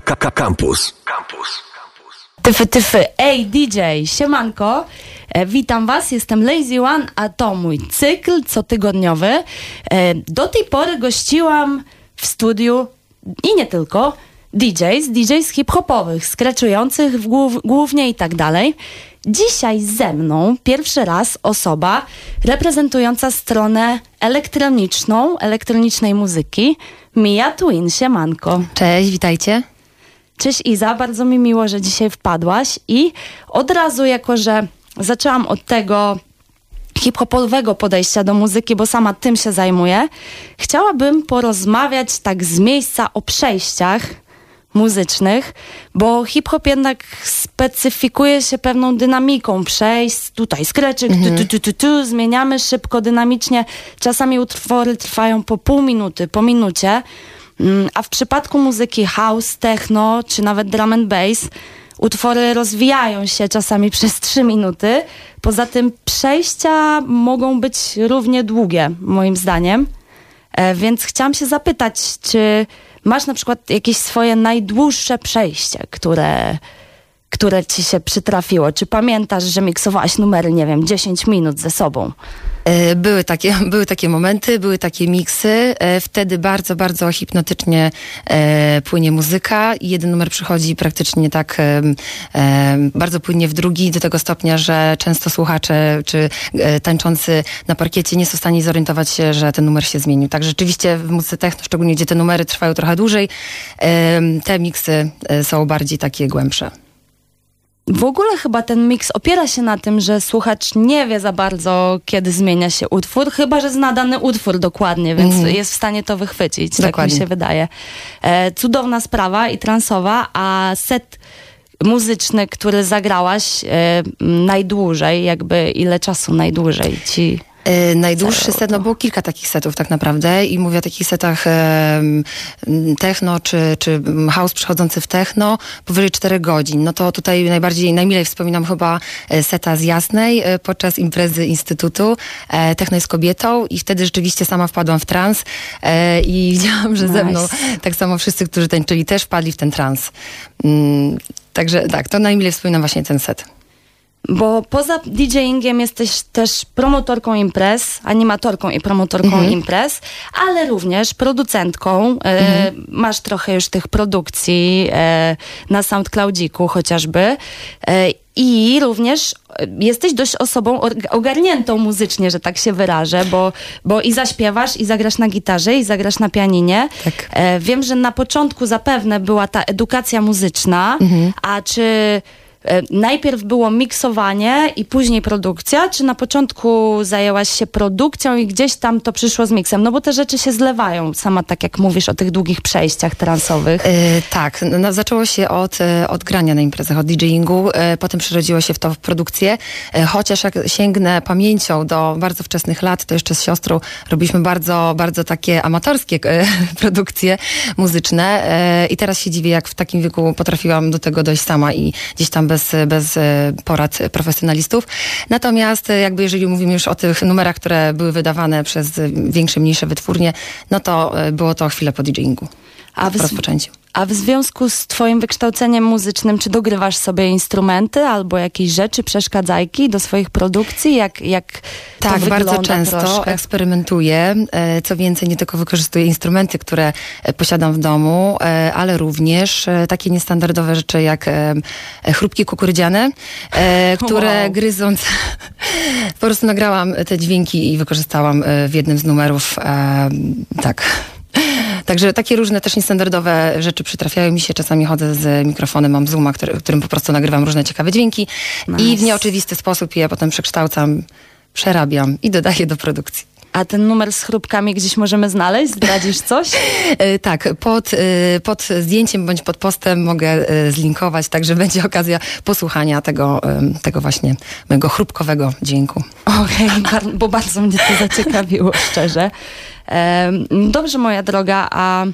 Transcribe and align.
Campus. 0.00 0.94
Campus. 1.04 1.62
Tyfy, 2.42 2.66
tyfy. 2.66 3.04
Ej, 3.18 3.46
DJ, 3.46 3.80
siemanko. 4.06 4.84
E, 5.34 5.46
witam 5.46 5.86
was, 5.86 6.12
jestem 6.12 6.44
Lazy 6.44 6.82
One, 6.82 7.06
a 7.16 7.28
to 7.28 7.54
mój 7.54 7.78
cykl 7.90 8.42
cotygodniowy. 8.44 9.26
E, 9.90 10.14
do 10.14 10.48
tej 10.48 10.64
pory 10.64 10.98
gościłam 10.98 11.84
w 12.16 12.26
studiu 12.26 12.86
i 13.42 13.54
nie 13.56 13.66
tylko 13.66 14.16
DJs, 14.52 15.08
DJs 15.08 15.50
hip-hopowych, 15.50 16.26
skraczujących 16.26 17.20
głów, 17.20 17.62
głównie 17.64 18.08
i 18.08 18.14
tak 18.14 18.34
dalej. 18.34 18.74
Dzisiaj 19.26 19.80
ze 19.80 20.12
mną 20.12 20.56
pierwszy 20.62 21.04
raz 21.04 21.38
osoba 21.42 22.06
reprezentująca 22.44 23.30
stronę 23.30 24.00
elektroniczną, 24.20 25.38
elektronicznej 25.38 26.14
muzyki, 26.14 26.76
Mia 27.16 27.52
Twin, 27.52 27.90
siemanko. 27.90 28.60
Cześć, 28.74 29.10
witajcie. 29.10 29.62
Cześć 30.38 30.62
Iza, 30.64 30.94
bardzo 30.94 31.24
mi 31.24 31.38
miło, 31.38 31.68
że 31.68 31.80
dzisiaj 31.80 32.10
wpadłaś. 32.10 32.78
I 32.88 33.12
od 33.48 33.70
razu, 33.70 34.04
jako 34.04 34.36
że 34.36 34.66
zaczęłam 35.00 35.46
od 35.46 35.64
tego 35.64 36.18
hip-hopowego 36.98 37.74
podejścia 37.74 38.24
do 38.24 38.34
muzyki, 38.34 38.76
bo 38.76 38.86
sama 38.86 39.14
tym 39.14 39.36
się 39.36 39.52
zajmuję, 39.52 40.08
chciałabym 40.58 41.22
porozmawiać 41.22 42.18
tak 42.18 42.44
z 42.44 42.58
miejsca 42.58 43.10
o 43.14 43.22
przejściach 43.22 44.02
muzycznych, 44.74 45.52
bo 45.94 46.24
hip-hop 46.24 46.66
jednak 46.66 47.04
specyfikuje 47.24 48.42
się 48.42 48.58
pewną 48.58 48.96
dynamiką 48.96 49.64
przejść, 49.64 50.30
tutaj 50.30 50.64
skreczyk, 50.64 51.12
tu, 51.12 51.36
tu, 51.36 51.44
tu, 51.44 51.60
tu, 51.60 51.72
tu, 51.72 52.04
zmieniamy 52.04 52.58
szybko, 52.58 53.00
dynamicznie, 53.00 53.64
czasami 54.00 54.38
utwory 54.38 54.96
trwają 54.96 55.42
po 55.42 55.58
pół 55.58 55.82
minuty, 55.82 56.28
po 56.28 56.42
minucie, 56.42 57.02
A 57.94 58.02
w 58.02 58.08
przypadku 58.08 58.58
muzyki 58.58 59.06
house, 59.06 59.56
techno 59.56 60.22
czy 60.26 60.42
nawet 60.42 60.68
drum 60.68 60.92
and 60.92 61.06
bass 61.06 61.48
utwory 61.98 62.54
rozwijają 62.54 63.26
się 63.26 63.48
czasami 63.48 63.90
przez 63.96 64.20
3 64.20 64.42
minuty. 64.42 65.02
Poza 65.40 65.66
tym 65.66 65.92
przejścia 66.04 67.00
mogą 67.00 67.60
być 67.60 67.76
równie 67.96 68.44
długie, 68.44 68.90
moim 69.00 69.36
zdaniem. 69.36 69.86
E, 70.52 70.74
Więc 70.74 71.04
chciałam 71.04 71.34
się 71.34 71.46
zapytać, 71.46 72.18
czy 72.22 72.66
masz 73.04 73.26
na 73.26 73.34
przykład 73.34 73.70
jakieś 73.70 73.96
swoje 73.96 74.36
najdłuższe 74.36 75.18
przejście, 75.18 75.86
które, 75.90 76.58
które 77.30 77.64
ci 77.64 77.82
się 77.84 78.00
przytrafiło? 78.00 78.72
Czy 78.72 78.86
pamiętasz, 78.86 79.44
że 79.44 79.60
miksowałaś 79.60 80.18
numery, 80.18 80.52
nie 80.52 80.66
wiem, 80.66 80.86
10 80.86 81.26
minut 81.26 81.60
ze 81.60 81.70
sobą? 81.70 82.12
E, 82.64 82.96
Były 82.96 83.24
takie, 83.24 83.54
były 83.70 83.86
takie 83.86 84.08
momenty, 84.08 84.58
były 84.58 84.78
takie 84.78 85.08
miksy. 85.08 85.74
E, 85.78 86.00
Wtedy 86.00 86.38
bardzo, 86.38 86.76
bardzo 86.76 87.12
hipnotycznie 87.12 87.90
e, 88.30 88.82
płynie 88.82 89.12
muzyka 89.12 89.74
jeden 89.80 90.10
numer 90.10 90.30
przychodzi 90.30 90.76
praktycznie 90.76 91.30
tak 91.30 91.58
bardzo 92.94 93.20
płynnie 93.20 93.48
w 93.48 93.52
drugi, 93.54 93.90
do 93.90 94.00
tego 94.00 94.18
stopnia, 94.18 94.58
że 94.58 94.96
często 94.98 95.30
słuchacze 95.30 95.98
czy 96.06 96.30
tańczący 96.82 97.44
na 97.68 97.74
parkiecie 97.74 98.16
nie 98.16 98.26
są 98.26 98.36
w 98.36 98.40
stanie 98.40 98.62
zorientować 98.62 99.10
się, 99.10 99.34
że 99.34 99.52
ten 99.52 99.64
numer 99.64 99.84
się 99.86 99.98
zmienił. 99.98 100.28
Tak 100.28 100.44
rzeczywiście 100.44 100.96
w 100.96 101.10
muzyce 101.10 101.36
techno, 101.36 101.64
szczególnie 101.64 101.94
gdzie 101.94 102.06
te 102.06 102.14
numery 102.14 102.44
trwają 102.44 102.74
trochę 102.74 102.96
dłużej, 102.96 103.28
te 104.44 104.58
miksy 104.58 105.10
są 105.42 105.66
bardziej 105.66 105.98
takie 105.98 106.28
głębsze. 106.28 106.70
W 107.88 108.04
ogóle 108.04 108.36
chyba 108.36 108.62
ten 108.62 108.88
miks 108.88 109.10
opiera 109.14 109.46
się 109.46 109.62
na 109.62 109.78
tym, 109.78 110.00
że 110.00 110.20
słuchacz 110.20 110.74
nie 110.74 111.06
wie 111.06 111.20
za 111.20 111.32
bardzo, 111.32 112.00
kiedy 112.04 112.32
zmienia 112.32 112.70
się 112.70 112.88
utwór, 112.88 113.30
chyba 113.30 113.60
że 113.60 113.70
zna 113.70 113.92
dany 113.92 114.18
utwór 114.18 114.58
dokładnie, 114.58 115.16
więc 115.16 115.34
jest 115.56 115.72
w 115.72 115.76
stanie 115.76 116.02
to 116.02 116.16
wychwycić, 116.16 116.72
tak 116.72 116.78
mi 116.78 116.86
Dokładnie. 116.86 117.18
się 117.18 117.26
wydaje. 117.26 117.68
E, 118.22 118.52
cudowna 118.52 119.00
sprawa 119.00 119.48
i 119.48 119.58
transowa, 119.58 120.26
a 120.32 120.72
set 120.74 121.18
muzyczny, 121.84 122.46
który 122.46 122.84
zagrałaś 122.84 123.64
e, 123.64 124.02
najdłużej, 124.20 125.24
jakby 125.24 125.70
ile 125.70 126.00
czasu 126.00 126.34
najdłużej 126.34 126.98
ci... 127.06 127.40
E, 127.64 127.94
Najdłuższy 127.94 128.52
set, 128.52 128.70
no 128.70 128.80
było 128.80 128.94
kilka 128.94 129.22
takich 129.22 129.48
setów 129.48 129.74
tak 129.76 129.90
naprawdę 129.90 130.46
i 130.46 130.58
mówię 130.58 130.78
o 130.78 130.80
takich 130.80 131.06
setach 131.06 131.44
techno 132.98 133.40
czy, 133.40 133.76
czy 133.78 134.02
house 134.30 134.52
przechodzący 134.54 135.00
w 135.00 135.06
techno 135.06 135.58
powyżej 135.84 136.10
4 136.10 136.40
godzin. 136.40 136.84
No 136.84 136.92
to 136.92 137.12
tutaj 137.12 137.44
najbardziej, 137.44 137.92
najmilej 137.92 138.24
wspominam 138.24 138.64
chyba 138.64 139.00
e, 139.28 139.42
seta 139.42 139.76
z 139.76 139.82
Jasnej 139.82 140.42
e, 140.44 140.58
podczas 140.58 140.98
imprezy 140.98 141.46
Instytutu 141.46 142.16
Techno 142.76 142.94
jest 142.94 143.08
kobietą 143.08 143.66
i 143.66 143.78
wtedy 143.78 144.04
rzeczywiście 144.04 144.44
sama 144.44 144.66
wpadłam 144.66 145.00
w 145.00 145.06
trans 145.06 145.44
i 146.26 146.50
widziałam, 146.58 146.96
że 146.96 147.08
ze 147.08 147.24
mną 147.24 147.42
Nice. 147.42 147.56
tak 147.82 147.94
samo 147.94 148.18
wszyscy, 148.18 148.48
którzy 148.48 148.68
tańczyli 148.68 149.04
też 149.04 149.22
wpadli 149.22 149.52
w 149.52 149.56
ten 149.56 149.70
trans. 149.70 150.12
Mm, 150.64 151.18
Także 151.52 151.86
tak, 151.88 152.08
to 152.08 152.18
najmilej 152.18 152.52
wspominam 152.52 152.82
właśnie 152.82 153.02
ten 153.02 153.18
set. 153.18 153.44
Bo 154.28 154.62
poza 154.62 154.98
DJingiem 154.98 155.80
jesteś 155.80 156.22
też 156.22 156.64
promotorką 156.74 157.34
imprez, 157.34 158.00
animatorką 158.04 158.70
i 158.70 158.80
promotorką 158.80 159.42
imprez, 159.42 160.00
ale 160.46 160.66
również 160.66 161.14
producentką. 161.14 162.18
E, 162.24 162.72
masz 162.88 163.20
trochę 163.20 163.54
już 163.54 163.68
tych 163.68 163.88
produkcji 163.88 164.88
e, 164.92 165.36
na 165.70 165.82
SoundCloudiku 165.82 166.68
chociażby. 166.68 167.36
E, 167.86 168.10
I 168.36 168.78
również 168.80 169.34
e, 169.58 169.66
jesteś 169.80 170.14
dość 170.14 170.36
osobą 170.36 170.80
ogarniętą 171.10 171.78
muzycznie, 171.78 172.30
że 172.30 172.40
tak 172.40 172.58
się 172.58 172.72
wyrażę, 172.72 173.24
bo, 173.24 173.52
bo 173.84 174.00
i 174.00 174.12
zaśpiewasz, 174.12 174.76
i 174.76 174.84
zagrasz 174.84 175.18
na 175.18 175.28
gitarze, 175.28 175.74
i 175.74 175.84
zagrasz 175.84 176.18
na 176.18 176.28
pianinie. 176.28 176.88
Tak. 177.04 177.28
E, 177.32 177.60
wiem, 177.60 177.82
że 177.82 177.94
na 177.94 178.12
początku 178.12 178.66
zapewne 178.66 179.20
była 179.20 179.48
ta 179.48 179.62
edukacja 179.62 180.22
muzyczna, 180.22 180.98
a 181.42 181.62
czy 181.62 181.82
najpierw 182.90 183.42
było 183.42 183.70
miksowanie 183.70 184.72
i 184.76 184.84
później 184.84 185.22
produkcja, 185.22 185.88
czy 185.88 186.04
na 186.04 186.14
początku 186.14 186.98
zajęłaś 187.02 187.48
się 187.48 187.66
produkcją 187.66 188.36
i 188.36 188.46
gdzieś 188.46 188.76
tam 188.76 189.00
to 189.00 189.12
przyszło 189.12 189.46
z 189.46 189.50
miksem? 189.50 189.82
No 189.82 189.92
bo 189.92 190.00
te 190.00 190.12
rzeczy 190.12 190.38
się 190.38 190.52
zlewają, 190.52 191.14
sama 191.14 191.42
tak 191.42 191.62
jak 191.62 191.78
mówisz 191.78 192.08
o 192.08 192.14
tych 192.14 192.30
długich 192.30 192.60
przejściach 192.60 193.14
transowych. 193.14 193.86
E, 193.86 194.22
tak, 194.30 194.64
no, 194.70 194.78
no, 194.78 194.92
zaczęło 194.92 195.26
się 195.26 195.48
od, 195.48 195.80
e, 195.80 196.08
od 196.08 196.24
grania 196.24 196.54
na 196.54 196.60
imprezach, 196.60 196.98
od 196.98 197.06
DJingu, 197.06 197.70
e, 197.74 197.96
potem 197.96 198.20
przerodziło 198.20 198.60
się 198.60 198.74
w 198.74 198.78
to 198.78 198.94
w 198.94 198.98
produkcję, 198.98 199.58
e, 199.92 200.06
chociaż 200.06 200.44
jak 200.44 200.54
sięgnę 200.66 201.22
pamięcią 201.22 201.86
do 201.86 202.16
bardzo 202.18 202.44
wczesnych 202.44 202.82
lat, 202.82 203.04
to 203.04 203.14
jeszcze 203.14 203.34
z 203.34 203.42
siostrą 203.42 203.80
robiliśmy 204.10 204.40
bardzo, 204.40 204.94
bardzo 204.96 205.24
takie 205.24 205.62
amatorskie 205.62 206.18
e, 206.24 206.46
produkcje 206.80 207.38
muzyczne 207.76 208.24
e, 208.24 208.86
i 208.86 208.96
teraz 208.96 209.18
się 209.18 209.30
dziwię, 209.30 209.50
jak 209.50 209.68
w 209.68 209.74
takim 209.74 210.02
wieku 210.02 210.34
potrafiłam 210.36 210.90
do 210.90 210.98
tego 210.98 211.22
dojść 211.22 211.42
sama 211.42 211.72
i 211.72 211.92
gdzieś 212.16 212.30
tam 212.30 212.46
bez, 212.46 212.57
bez 212.86 213.16
e, 213.16 213.52
porad 213.64 213.98
profesjonalistów. 214.12 214.86
Natomiast 215.30 215.90
e, 215.90 216.00
jakby 216.00 216.22
jeżeli 216.22 216.46
mówimy 216.46 216.72
już 216.72 216.88
o 216.88 216.94
tych 216.94 217.22
numerach, 217.22 217.56
które 217.56 217.92
były 217.92 218.12
wydawane 218.12 218.64
przez 218.64 219.00
większe, 219.12 219.60
mniejsze 219.60 219.86
wytwórnie, 219.86 220.32
no 220.70 220.80
to 220.80 221.20
e, 221.26 221.32
było 221.32 221.54
to 221.54 221.68
chwilę 221.68 221.92
po 221.92 222.02
DJingu. 222.02 222.48
A 222.94 223.10
w, 223.10 223.16
rozpoczęciu. 223.16 223.77
A 223.92 224.06
w 224.06 224.12
związku 224.12 224.70
z 224.70 224.86
twoim 224.86 225.20
wykształceniem 225.20 225.84
muzycznym, 225.84 226.38
czy 226.38 226.50
dogrywasz 226.50 226.96
sobie 226.96 227.28
instrumenty 227.28 228.00
albo 228.00 228.38
jakieś 228.38 228.70
rzeczy, 228.70 229.02
przeszkadzajki 229.02 229.88
do 229.88 230.00
swoich 230.00 230.30
produkcji? 230.30 230.94
Jak, 230.94 231.20
jak 231.20 231.44
Tak, 232.00 232.20
bardzo 232.20 232.62
często 232.62 233.00
troszkę? 233.00 233.32
eksperymentuję. 233.32 234.34
E, 234.52 234.82
Co 234.82 234.96
więcej, 234.96 235.28
nie 235.28 235.36
tylko 235.36 235.58
wykorzystuję 235.58 236.06
instrumenty, 236.06 236.58
które 236.58 236.92
e, 237.22 237.32
posiadam 237.32 237.72
w 237.72 237.78
domu, 237.78 238.36
e, 238.40 238.72
ale 238.74 238.98
również 238.98 239.66
takie 239.88 240.10
niestandardowe 240.10 240.74
rzeczy 240.76 241.02
jak 241.02 241.26
chrupki 242.14 242.44
kukurydziane, 242.44 243.10
które 244.04 244.42
Wow. 244.42 244.52
gryząc 244.52 245.02
po 246.20 246.26
prostu 246.26 246.46
nagrałam 246.46 246.94
te 247.06 247.18
dźwięki 247.18 247.72
i 247.72 247.78
wykorzystałam 247.78 248.44
w 248.68 248.74
jednym 248.74 248.98
z 248.98 249.04
numerów. 249.04 249.56
Tak. 250.62 250.82
Także 251.88 252.12
takie 252.12 252.36
różne 252.36 252.60
też 252.60 252.76
niestandardowe 252.76 253.62
rzeczy 253.62 253.84
przytrafiają 253.84 254.32
mi 254.32 254.40
się. 254.40 254.54
Czasami 254.54 254.84
chodzę 254.84 255.14
z 255.14 255.46
mikrofonem, 255.46 255.92
mam 255.92 256.06
Zooma, 256.06 256.32
który, 256.32 256.52
którym 256.52 256.80
po 256.80 256.88
prostu 256.88 257.12
nagrywam 257.12 257.44
różne 257.44 257.64
ciekawe 257.64 257.92
dźwięki 257.92 258.22
i 258.22 258.26
w 258.72 258.80
Nice. 258.80 259.04
nieoczywisty 259.04 259.54
sposób 259.56 259.96
je 259.96 260.08
potem 260.08 260.30
przekształcam, 260.30 261.02
przerabiam 261.54 262.18
i 262.22 262.30
dodaję 262.30 262.66
do 262.66 262.76
produkcji. 262.76 263.24
A 263.52 263.64
ten 263.64 263.88
numer 263.88 264.12
z 264.12 264.22
chrupkami 264.22 264.74
gdzieś 264.74 264.96
możemy 264.96 265.30
znaleźć? 265.30 265.74
Zdradzisz 265.74 266.18
coś? 266.20 266.50
E, 266.98 267.18
Tak, 267.18 267.48
pod, 267.60 267.90
e, 267.94 267.96
pod 268.40 268.62
zdjęciem 268.80 269.26
bądź 269.26 269.42
pod 269.42 269.56
postem 269.56 270.04
mogę 270.04 270.28
e, 270.28 270.72
zlinkować, 270.72 271.28
także 271.28 271.56
będzie 271.62 271.84
okazja 271.84 272.18
posłuchania 272.44 273.00
tego, 273.00 273.40
tego 273.82 274.00
właśnie 274.00 274.34
mojego 274.68 274.88
chrupkowego 274.88 275.52
dźwięku. 275.62 276.02
Okej, 276.24 276.70
bar- 276.92 277.12
bo 277.14 277.28
bardzo 277.28 277.60
mnie 277.60 277.78
to 277.78 277.94
zaciekawiło, 278.08 278.72
szczerze. 278.90 279.30
Dobrze, 280.70 280.98
moja 280.98 281.22
droga, 281.22 281.68
a 281.70 282.04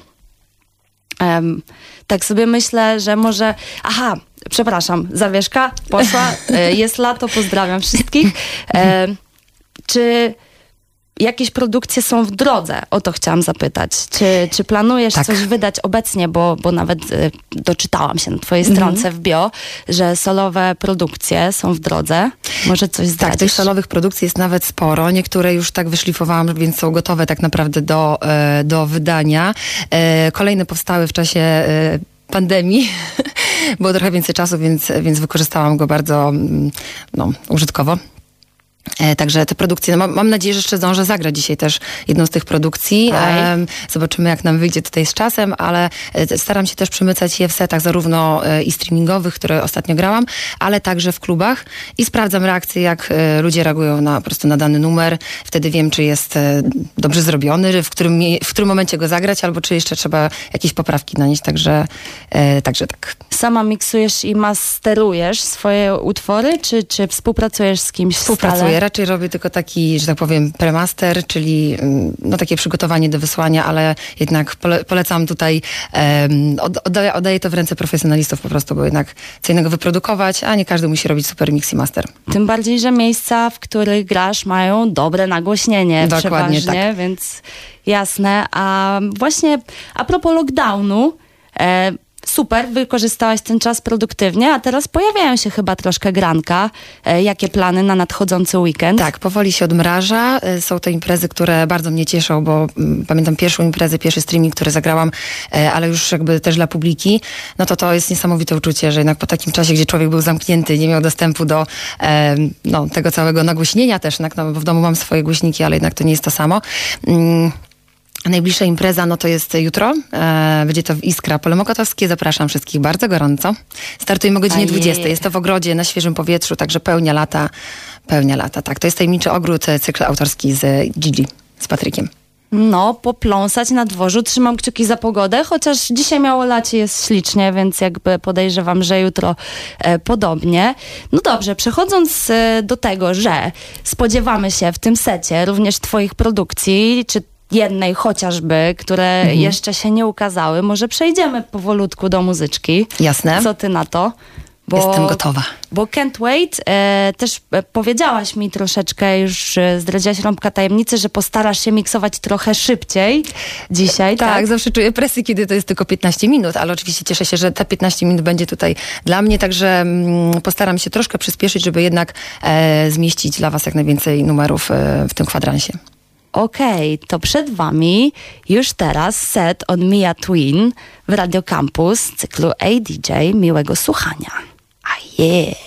tak 2.07 2.25
sobie 2.25 2.45
myślę, 2.45 2.99
że 2.99 3.15
może... 3.15 3.55
Aha, 3.83 4.17
przepraszam, 4.49 5.07
zawieszka 5.13 5.71
poszła, 5.89 6.31
jest 6.73 6.97
lato, 6.97 7.27
pozdrawiam 7.27 7.81
wszystkich. 7.81 8.33
Czy 9.87 10.33
jakieś 11.19 11.51
produkcje 11.51 12.01
są 12.01 12.23
w 12.25 12.31
drodze? 12.31 12.81
O 12.91 13.01
to 13.01 13.11
chciałam 13.11 13.41
zapytać. 13.41 13.91
Czy, 14.09 14.49
czy 14.51 14.63
planujesz 14.63 15.13
Tak. 15.13 15.25
coś 15.27 15.37
wydać 15.37 15.79
obecnie, 15.79 16.27
bo, 16.27 16.55
bo 16.55 16.71
nawet 16.71 17.11
y, 17.11 17.31
doczytałam 17.51 18.17
się 18.17 18.31
na 18.31 18.37
twojej 18.37 18.65
Mhm. 18.65 18.75
stronce 18.77 19.11
w 19.11 19.19
bio, 19.19 19.51
że 19.89 20.15
solowe 20.15 20.75
produkcje 20.79 21.51
są 21.51 21.73
w 21.73 21.79
drodze. 21.79 22.31
Może 22.67 22.87
coś 22.89 23.05
Tak, 23.07 23.13
zdradzisz? 23.15 23.39
tych 23.39 23.51
solowych 23.51 23.87
produkcji 23.87 24.25
jest 24.25 24.37
nawet 24.37 24.65
sporo. 24.65 25.11
Niektóre 25.11 25.53
już 25.53 25.71
tak 25.71 25.89
wyszlifowałam, 25.89 26.53
więc 26.55 26.77
są 26.77 26.91
gotowe 26.91 27.25
tak 27.25 27.41
naprawdę 27.41 27.81
do, 27.81 28.17
e, 28.21 28.63
do 28.63 28.85
wydania. 28.85 29.53
E, 29.89 30.31
Kolejne 30.31 30.65
powstały 30.65 31.07
w 31.07 31.13
czasie 31.13 31.39
e, 31.39 31.99
pandemii. 32.27 32.89
Było 33.79 33.93
trochę 33.93 34.11
więcej 34.11 34.35
czasu, 34.35 34.57
więc, 34.57 34.91
więc 35.01 35.19
wykorzystałam 35.19 35.77
go 35.77 35.87
bardzo 35.87 36.29
mm, 36.29 36.71
no, 37.13 37.31
użytkowo. 37.49 37.97
E, 38.99 39.15
Także 39.15 39.45
te 39.45 39.55
produkcje, 39.55 39.97
no 39.97 40.07
mam, 40.07 40.29
nadzieję, 40.29 40.53
że 40.53 40.59
jeszcze 40.59 40.77
zdążę 40.77 41.05
zagrać 41.05 41.35
dzisiaj 41.35 41.57
też 41.57 41.79
jedną 42.07 42.25
z 42.25 42.29
tych 42.29 42.45
produkcji. 42.45 43.11
Em, 43.13 43.67
Zobaczymy, 43.89 44.29
jak 44.29 44.43
nam 44.43 44.59
wyjdzie 44.59 44.81
tutaj 44.81 45.05
z 45.05 45.13
czasem, 45.13 45.55
ale 45.57 45.89
e, 46.13 46.37
staram 46.37 46.65
się 46.65 46.75
też 46.75 46.89
przemycać 46.89 47.39
je 47.39 47.47
w 47.47 47.51
setach 47.53 47.81
zarówno 47.81 48.45
e, 48.47 48.63
i 48.63 48.71
streamingowych, 48.71 49.33
które 49.33 49.63
ostatnio 49.63 49.95
grałam, 49.95 50.25
ale 50.59 50.81
także 50.81 51.11
w 51.11 51.19
klubach 51.19 51.65
i 51.97 52.05
sprawdzam 52.05 52.45
reakcje, 52.45 52.81
jak 52.81 53.13
ludzie 53.41 53.63
reagują 53.63 54.01
na, 54.01 54.21
po 54.21 54.25
prostu 54.25 54.47
na 54.47 54.57
dany 54.57 54.79
numer. 54.79 55.17
Wtedy 55.45 55.69
wiem, 55.69 55.89
czy 55.89 56.03
jest 56.03 56.39
dobrze 56.97 57.21
zrobiony, 57.21 57.83
w 57.83 57.89
którym, 57.89 58.19
w 58.43 58.49
którym 58.49 58.67
momencie 58.67 58.97
go 58.97 59.07
zagrać, 59.07 59.43
albo 59.43 59.61
czy 59.61 59.75
jeszcze 59.75 59.95
trzeba 59.95 60.29
jakieś 60.53 60.73
poprawki 60.73 61.17
nanieść. 61.17 61.41
Także, 61.41 61.87
także 62.63 62.87
tak. 62.87 63.15
Sama 63.29 63.63
miksujesz 63.63 64.25
i 64.25 64.35
masterujesz 64.35 65.41
swoje 65.41 65.95
utwory, 65.95 66.57
czy, 66.59 66.83
czy 66.83 67.07
współpracujesz 67.07 67.79
z 67.79 67.91
kimś 67.91 68.15
Współpracuję. 68.17 68.74
Stale? 68.75 68.79
Raczej 68.79 69.05
robię 69.05 69.29
tylko 69.29 69.49
taki, 69.49 69.99
że 69.99 70.07
tak 70.07 70.17
powiem, 70.17 70.51
premaster, 70.51 71.27
czyli 71.27 71.75
mm, 71.79 72.13
no, 72.19 72.37
takie 72.37 72.55
przygotowanie 72.55 73.09
do 73.09 73.19
wysłania, 73.19 73.65
ale 73.65 73.95
jednak 74.19 74.55
pole, 74.55 74.83
polecam 74.83 75.27
tutaj, 75.27 75.61
um, 75.93 76.59
od, 76.59 76.87
oddaję, 76.87 77.13
oddaję 77.13 77.39
to 77.39 77.49
w 77.49 77.53
ręce 77.53 77.75
profesjonalistów 77.75 78.41
po 78.41 78.49
prostu, 78.49 78.75
bo 78.75 78.85
jednak 78.85 79.15
co 79.41 79.53
innego 79.53 79.69
wyprodukować, 79.69 80.43
a 80.43 80.55
nie 80.55 80.65
każdy 80.65 80.87
musi 80.87 81.07
robić 81.07 81.27
super 81.27 81.53
mix 81.53 81.73
i 81.73 81.75
master. 81.75 82.05
Tym 82.31 82.47
bardziej, 82.47 82.79
że 82.79 82.91
miejsca, 82.91 83.49
w 83.49 83.59
których 83.59 84.05
grasz, 84.05 84.45
mają 84.45 84.93
dobre 84.93 85.27
nagłośnienie 85.27 86.07
Dokładnie 86.07 86.59
przeważnie, 86.59 86.93
więc 86.97 87.41
jasne. 87.85 88.45
A 88.51 88.99
właśnie 89.17 89.59
a 89.95 90.05
propos 90.05 90.33
lockdownu, 90.33 91.17
e, 91.59 91.91
super, 92.25 92.67
wykorzystałaś 92.69 93.41
ten 93.41 93.59
czas 93.59 93.81
produktywnie, 93.81 94.53
a 94.53 94.59
teraz 94.59 94.87
pojawiają 94.87 95.35
się 95.35 95.49
chyba 95.49 95.75
troszkę 95.75 96.13
granka. 96.13 96.69
E, 97.05 97.23
jakie 97.23 97.47
plany 97.47 97.83
na 97.83 97.95
nadchodzący 97.95 98.59
weekend? 98.59 98.99
Tak, 98.99 99.19
powoli 99.19 99.51
się 99.51 99.65
odmraża. 99.65 100.39
Y, 100.57 100.61
Są 100.61 100.79
to 100.79 100.89
imprezy, 100.89 101.29
które 101.29 101.67
bardzo 101.67 101.91
mnie 101.91 102.05
cieszą, 102.05 102.43
bo 102.43 102.67
mm, 102.77 103.05
pamiętam 103.05 103.35
pierwszą 103.35 103.63
imprezę, 103.63 103.99
pierwszy 103.99 104.21
streaming, 104.21 104.55
który 104.55 104.71
zagrałam, 104.71 105.11
e, 105.53 105.71
ale 105.73 105.87
już 105.87 106.11
jakby 106.11 106.39
też 106.39 106.55
dla 106.55 106.67
publiki. 106.67 107.21
No 107.57 107.65
to 107.65 107.75
to 107.75 107.93
jest 107.93 108.09
niesamowite 108.09 108.55
uczucie, 108.55 108.91
że 108.91 108.99
jednak 108.99 109.17
po 109.17 109.27
takim 109.27 109.53
czasie, 109.53 109.73
gdzie 109.73 109.85
człowiek 109.85 110.09
był 110.09 110.21
zamknięty, 110.21 110.79
nie 110.79 110.87
miał 110.87 111.01
dostępu 111.01 111.45
do 111.45 111.67
e, 111.99 112.35
no, 112.65 112.87
tego 112.89 113.11
całego 113.11 113.43
nagłośnienia 113.43 113.99
też, 113.99 114.19
no, 114.19 114.29
bo 114.35 114.59
w 114.59 114.63
domu 114.63 114.81
mam 114.81 114.95
swoje 114.95 115.23
głośniki, 115.23 115.63
ale 115.63 115.75
jednak 115.75 115.93
to 115.93 116.03
nie 116.03 116.11
jest 116.11 116.23
to 116.23 116.31
samo. 116.31 116.61
Najbliższa 118.25 118.65
impreza 118.65 119.05
no 119.05 119.17
to 119.17 119.27
jest 119.27 119.53
jutro. 119.53 119.93
E, 120.13 120.63
będzie 120.65 120.83
to 120.83 120.95
w 120.95 121.03
Iskra 121.03 121.39
Pole 121.39 121.55
Mokotowskie. 121.55 122.07
Zapraszam 122.07 122.49
wszystkich 122.49 122.81
bardzo 122.81 123.07
gorąco. 123.07 123.55
Startujemy 123.99 124.39
o 124.39 124.41
godzinie 124.41 124.63
Ajej. 124.63 124.71
20. 124.71 125.07
Jest 125.07 125.23
to 125.23 125.31
w 125.31 125.35
ogrodzie 125.35 125.75
na 125.75 125.83
świeżym 125.83 126.13
powietrzu, 126.13 126.55
także 126.55 126.79
pełnia 126.79 127.13
lata. 127.13 127.49
Pełnia 128.07 128.35
lata, 128.35 128.61
tak. 128.61 128.79
To 128.79 128.87
jest 128.87 128.97
tajemniczy 128.97 129.31
ogród, 129.31 129.69
e, 129.69 129.79
cykl 129.79 130.03
autorski 130.03 130.53
z 130.53 130.91
Gigi, 130.99 131.27
z 131.59 131.67
Patrykiem. 131.67 132.09
No, 132.51 132.93
popląsać 132.93 133.71
na 133.71 133.85
dworzu. 133.85 134.23
Trzymam 134.23 134.57
kciuki 134.57 134.85
za 134.85 134.97
pogodę, 134.97 135.43
chociaż 135.43 135.87
dzisiaj 135.91 136.19
miało 136.19 136.45
lacie, 136.45 136.77
jest 136.77 137.07
ślicznie, 137.07 137.53
więc 137.53 137.81
jakby 137.81 138.19
podejrzewam, 138.19 138.83
że 138.83 139.01
jutro 139.01 139.35
e, 139.79 139.99
podobnie. 139.99 140.75
No 141.11 141.19
dobrze, 141.23 141.55
przechodząc 141.55 142.29
e, 142.29 142.61
do 142.63 142.77
tego, 142.77 143.13
że 143.13 143.51
spodziewamy 143.83 144.51
się 144.51 144.71
w 144.71 144.79
tym 144.79 144.97
secie 144.97 145.45
również 145.45 145.79
twoich 145.79 146.15
produkcji, 146.15 147.05
czy 147.07 147.21
jednej 147.51 147.93
chociażby, 147.93 148.75
które 148.77 149.21
Mhm. 149.21 149.39
jeszcze 149.39 149.73
się 149.73 149.91
nie 149.91 150.05
ukazały, 150.05 150.61
może 150.61 150.87
przejdziemy 150.87 151.43
powolutku 151.43 152.09
do 152.09 152.21
muzyczki. 152.21 152.87
Jasne. 152.99 153.39
Co 153.43 153.53
ty 153.53 153.69
na 153.69 153.85
to? 153.85 154.11
Jestem 154.73 155.07
gotowa. 155.07 155.43
Bo 155.71 155.85
Can't 155.85 156.19
Wait, 156.19 156.61
e, 156.69 157.13
też 157.17 157.41
e, 157.51 157.63
powiedziałaś 157.63 158.35
mi 158.35 158.51
troszeczkę, 158.51 159.19
już 159.19 159.57
e, 159.57 159.79
zdradziłaś 159.79 160.19
rąbka 160.19 160.51
tajemnicy, 160.51 160.97
że 160.97 161.09
postarasz 161.09 161.59
się 161.59 161.71
miksować 161.71 162.19
trochę 162.19 162.55
szybciej 162.55 163.23
dzisiaj, 163.71 164.17
tak? 164.17 164.29
Tak, 164.29 164.47
zawsze 164.47 164.71
czuję 164.71 164.91
presję, 164.91 165.23
kiedy 165.23 165.47
to 165.47 165.53
jest 165.53 165.67
tylko 165.67 165.85
15 165.85 166.27
minut, 166.27 166.57
ale 166.57 166.73
oczywiście 166.73 167.05
cieszę 167.05 167.25
się, 167.25 167.37
że 167.37 167.51
te 167.51 167.65
15 167.65 168.05
minut 168.05 168.21
będzie 168.21 168.45
tutaj 168.45 168.75
dla 169.05 169.21
mnie, 169.21 169.39
także 169.39 169.81
mm, 169.81 170.41
postaram 170.41 170.77
się 170.77 170.89
troszkę 170.89 171.17
przyspieszyć, 171.17 171.63
żeby 171.65 171.81
jednak 171.81 172.13
e, 172.43 172.91
zmieścić 172.91 173.37
dla 173.37 173.49
Was 173.49 173.65
jak 173.65 173.75
najwięcej 173.75 174.23
numerów 174.23 174.71
e, 174.71 175.05
w 175.09 175.13
tym 175.13 175.25
kwadransie. 175.25 175.73
Okej, 176.35 176.99
to 176.99 177.19
przed 177.19 177.49
wami 177.53 178.13
już 178.49 178.73
teraz 178.73 179.21
set 179.21 179.63
od 179.67 179.79
Mia 179.79 180.13
Twin 180.13 180.71
w 181.07 181.13
Radio 181.13 181.43
Campus 181.43 182.11
cyklu 182.17 182.51
ADJ 182.59 183.33
Miłego 183.33 183.75
Słuchania. 183.75 184.31
A 184.83 185.21
yeah! 185.21 185.64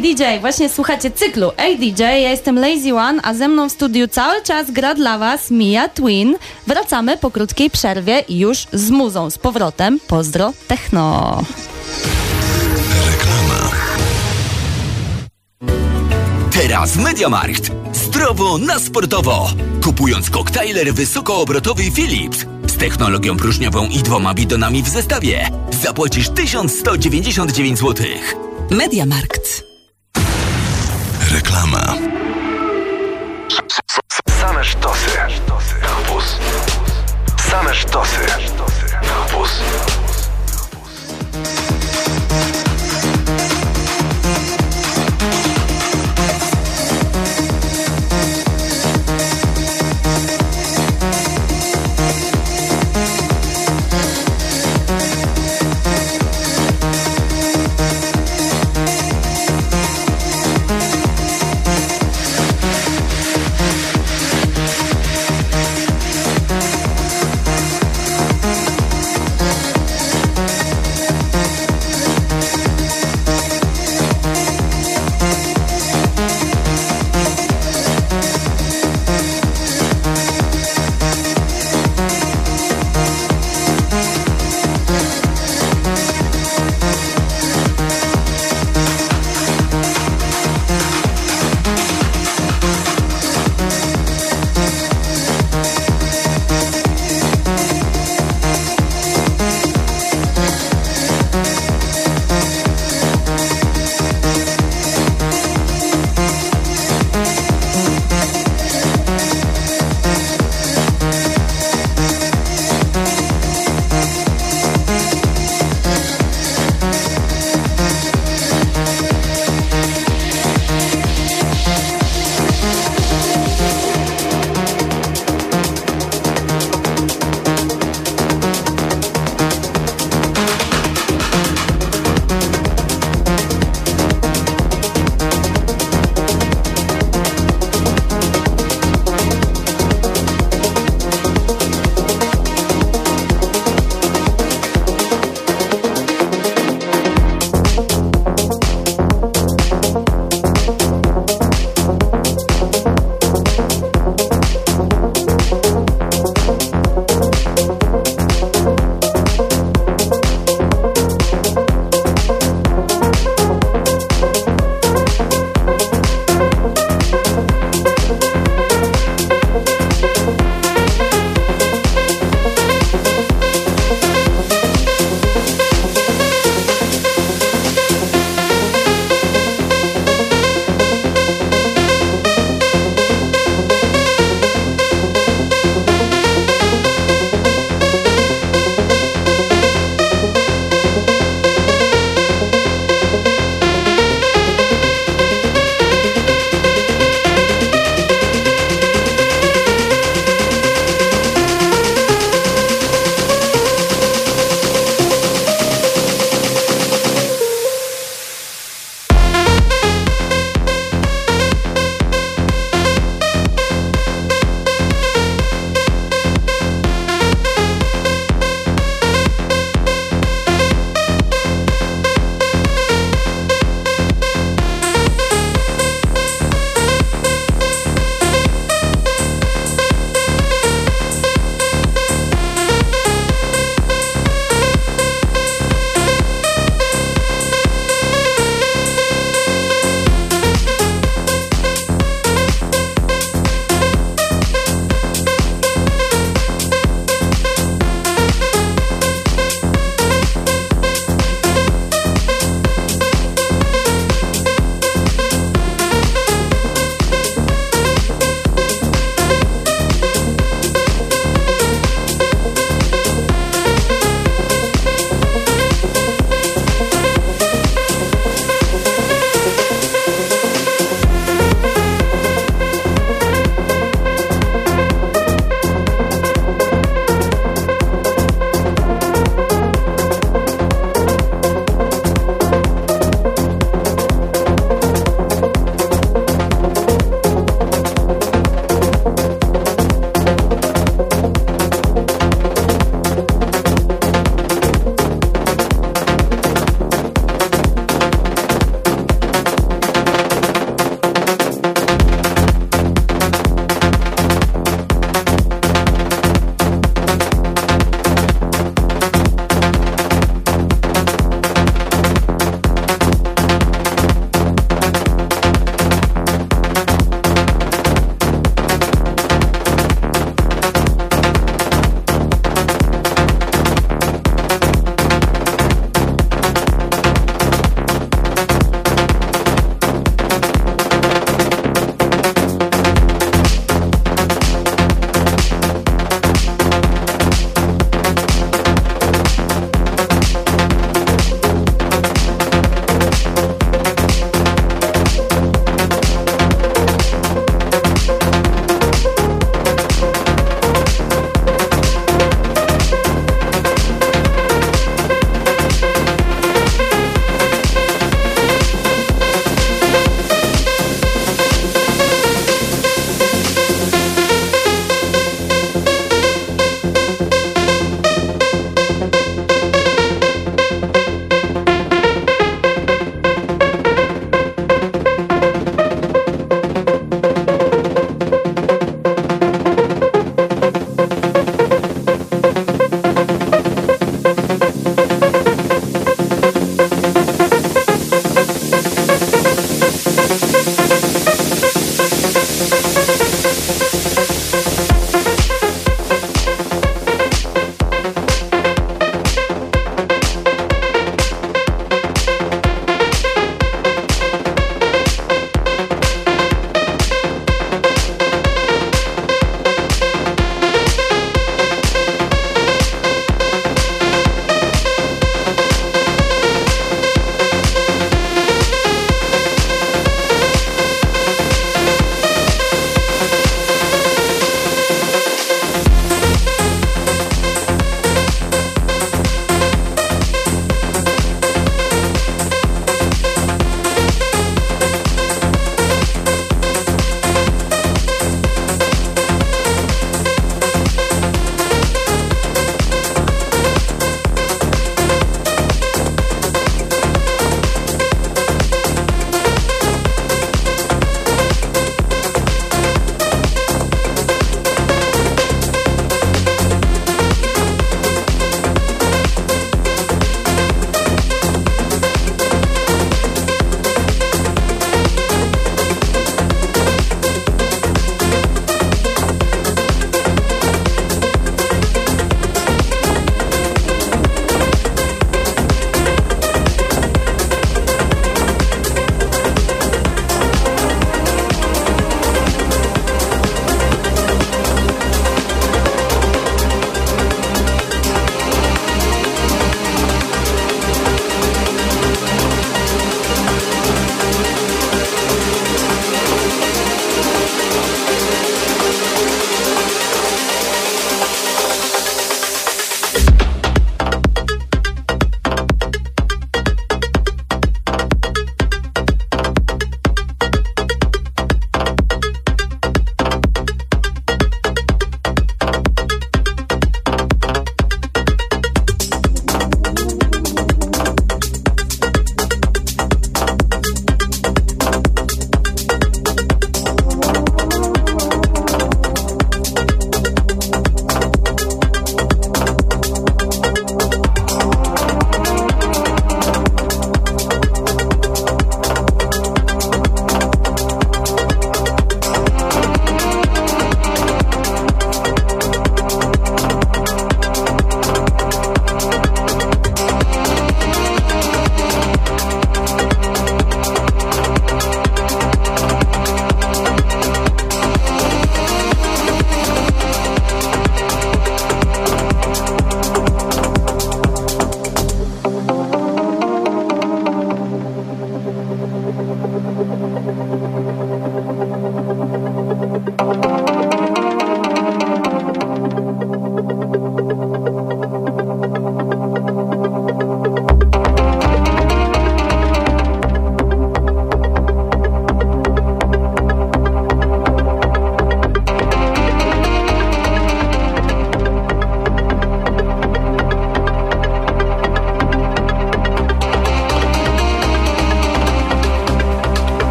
DJ, 0.00 0.22
właśnie 0.40 0.68
słuchacie 0.68 1.10
cyklu 1.10 1.50
Ej 1.58 1.78
DJ, 1.78 2.02
ja 2.02 2.30
jestem 2.30 2.58
Lazy 2.58 2.94
One, 2.94 3.22
a 3.22 3.34
ze 3.34 3.48
mną 3.48 3.68
w 3.68 3.72
studiu 3.72 4.08
cały 4.08 4.42
czas 4.42 4.70
gra 4.70 4.94
dla 4.94 5.18
was 5.18 5.50
Mia 5.50 5.88
Twin. 5.88 6.36
Wracamy 6.66 7.16
po 7.16 7.30
krótkiej 7.30 7.70
przerwie 7.70 8.24
i 8.28 8.38
już 8.38 8.66
z 8.72 8.90
muzą, 8.90 9.30
z 9.30 9.38
powrotem. 9.38 10.00
Pozdro, 10.08 10.52
techno. 10.68 11.42
Reklama. 13.06 13.70
Teraz 16.52 16.96
Mediamarkt. 16.96 17.70
Zdrowo 17.92 18.58
na 18.58 18.78
sportowo. 18.78 19.50
Kupując 19.84 20.30
koktajler 20.30 20.94
wysokoobrotowy 20.94 21.90
Philips 21.90 22.46
z 22.66 22.76
technologią 22.76 23.36
próżniową 23.36 23.88
i 23.88 23.98
dwoma 23.98 24.34
bidonami 24.34 24.82
w 24.82 24.88
zestawie, 24.88 25.50
zapłacisz 25.82 26.28
1199 26.28 27.78
zł. 27.78 28.06
Mediamarkt. 28.70 29.69
Reklama. 31.50 31.82
Same 34.40 34.64
sztosy. 34.64 35.10
Kampus. 35.82 36.24
Same 37.50 37.74
sztosy. 37.74 38.20
Kampus. 39.08 39.50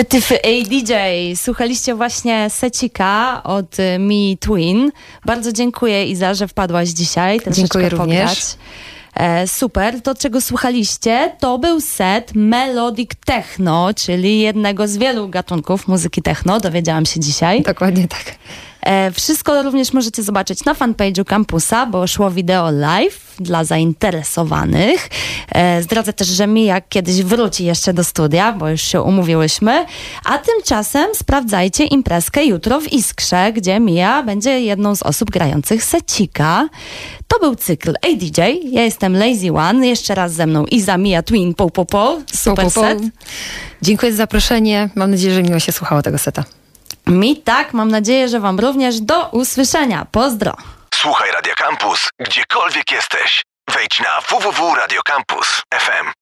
Tyfy, 0.00 0.04
tyfy, 0.04 0.42
ej 0.42 0.64
DJ. 0.64 0.92
Słuchaliście 1.36 1.94
właśnie 1.94 2.50
secika 2.50 3.42
od 3.42 3.78
y, 3.78 3.98
Mi 3.98 4.38
Twin. 4.40 4.92
Bardzo 5.24 5.52
dziękuję 5.52 6.06
Iza, 6.06 6.34
że 6.34 6.48
wpadłaś 6.48 6.88
dzisiaj. 6.88 7.40
Dziękuję 7.50 7.88
również. 7.88 8.20
pograć. 8.20 8.56
E, 9.14 9.48
super. 9.48 10.02
To, 10.02 10.14
czego 10.14 10.40
słuchaliście, 10.40 11.36
to 11.40 11.58
był 11.58 11.80
set 11.80 12.34
Melodic 12.34 13.10
Techno, 13.24 13.94
czyli 13.94 14.40
jednego 14.40 14.88
z 14.88 14.96
wielu 14.96 15.28
gatunków 15.28 15.88
muzyki 15.88 16.22
techno. 16.22 16.60
Dowiedziałam 16.60 17.06
się 17.06 17.20
dzisiaj. 17.20 17.62
Dokładnie 17.62 18.08
tak. 18.08 18.34
E, 18.82 19.10
wszystko 19.10 19.62
również 19.62 19.92
możecie 19.92 20.22
zobaczyć 20.22 20.64
na 20.64 20.74
fanpage'u 20.74 21.24
kampusa, 21.24 21.86
bo 21.86 22.06
szło 22.06 22.30
wideo 22.30 22.70
live 22.70 23.36
dla 23.40 23.64
zainteresowanych. 23.64 25.08
E, 25.52 25.82
zdradzę 25.82 26.12
też, 26.12 26.28
że 26.28 26.46
Mija 26.46 26.80
kiedyś 26.80 27.22
wróci 27.22 27.64
jeszcze 27.64 27.92
do 27.92 28.04
studia, 28.04 28.52
bo 28.52 28.68
już 28.68 28.82
się 28.82 29.02
umówiłyśmy. 29.02 29.86
A 30.24 30.38
tymczasem 30.38 31.06
sprawdzajcie 31.14 31.84
imprezkę 31.84 32.44
jutro 32.44 32.80
w 32.80 32.92
Iskrze, 32.92 33.52
gdzie 33.52 33.80
Mija 33.80 34.22
będzie 34.22 34.60
jedną 34.60 34.96
z 34.96 35.02
osób 35.02 35.30
grających 35.30 35.84
secika. 35.84 36.68
To 37.28 37.38
był 37.38 37.56
cykl 37.56 37.94
ADJ. 38.02 38.40
Ja 38.72 38.82
jestem 38.82 39.16
Lazy 39.16 39.52
One. 39.52 39.86
Jeszcze 39.86 40.14
raz 40.14 40.32
ze 40.32 40.46
mną 40.46 40.64
Iza, 40.64 40.96
Mija, 40.98 41.22
Twin, 41.22 41.54
po, 41.54 41.70
po, 41.70 41.84
po. 41.84 42.18
Super 42.34 42.64
Po, 42.64 42.70
po, 42.70 42.80
po. 42.80 42.86
set. 42.86 42.98
Dziękuję 43.82 44.12
za 44.12 44.16
zaproszenie. 44.16 44.90
Mam 44.94 45.10
nadzieję, 45.10 45.34
że 45.34 45.42
miło 45.42 45.58
się 45.58 45.72
słuchało 45.72 46.02
tego 46.02 46.18
seta. 46.18 46.44
Mi 47.06 47.36
tak, 47.42 47.72
mam 47.74 47.88
nadzieję, 47.90 48.28
że 48.28 48.40
wam 48.40 48.60
również 48.60 49.00
do 49.00 49.28
usłyszenia. 49.28 50.06
Pozdro! 50.12 50.56
Słuchaj 50.94 51.30
Radio 51.32 51.54
Campus, 51.56 52.08
gdziekolwiek 52.18 52.90
jesteś. 52.92 53.42
Wejdź 53.74 54.00
na 54.00 54.20
www.radiocampus.fm. 54.20 56.12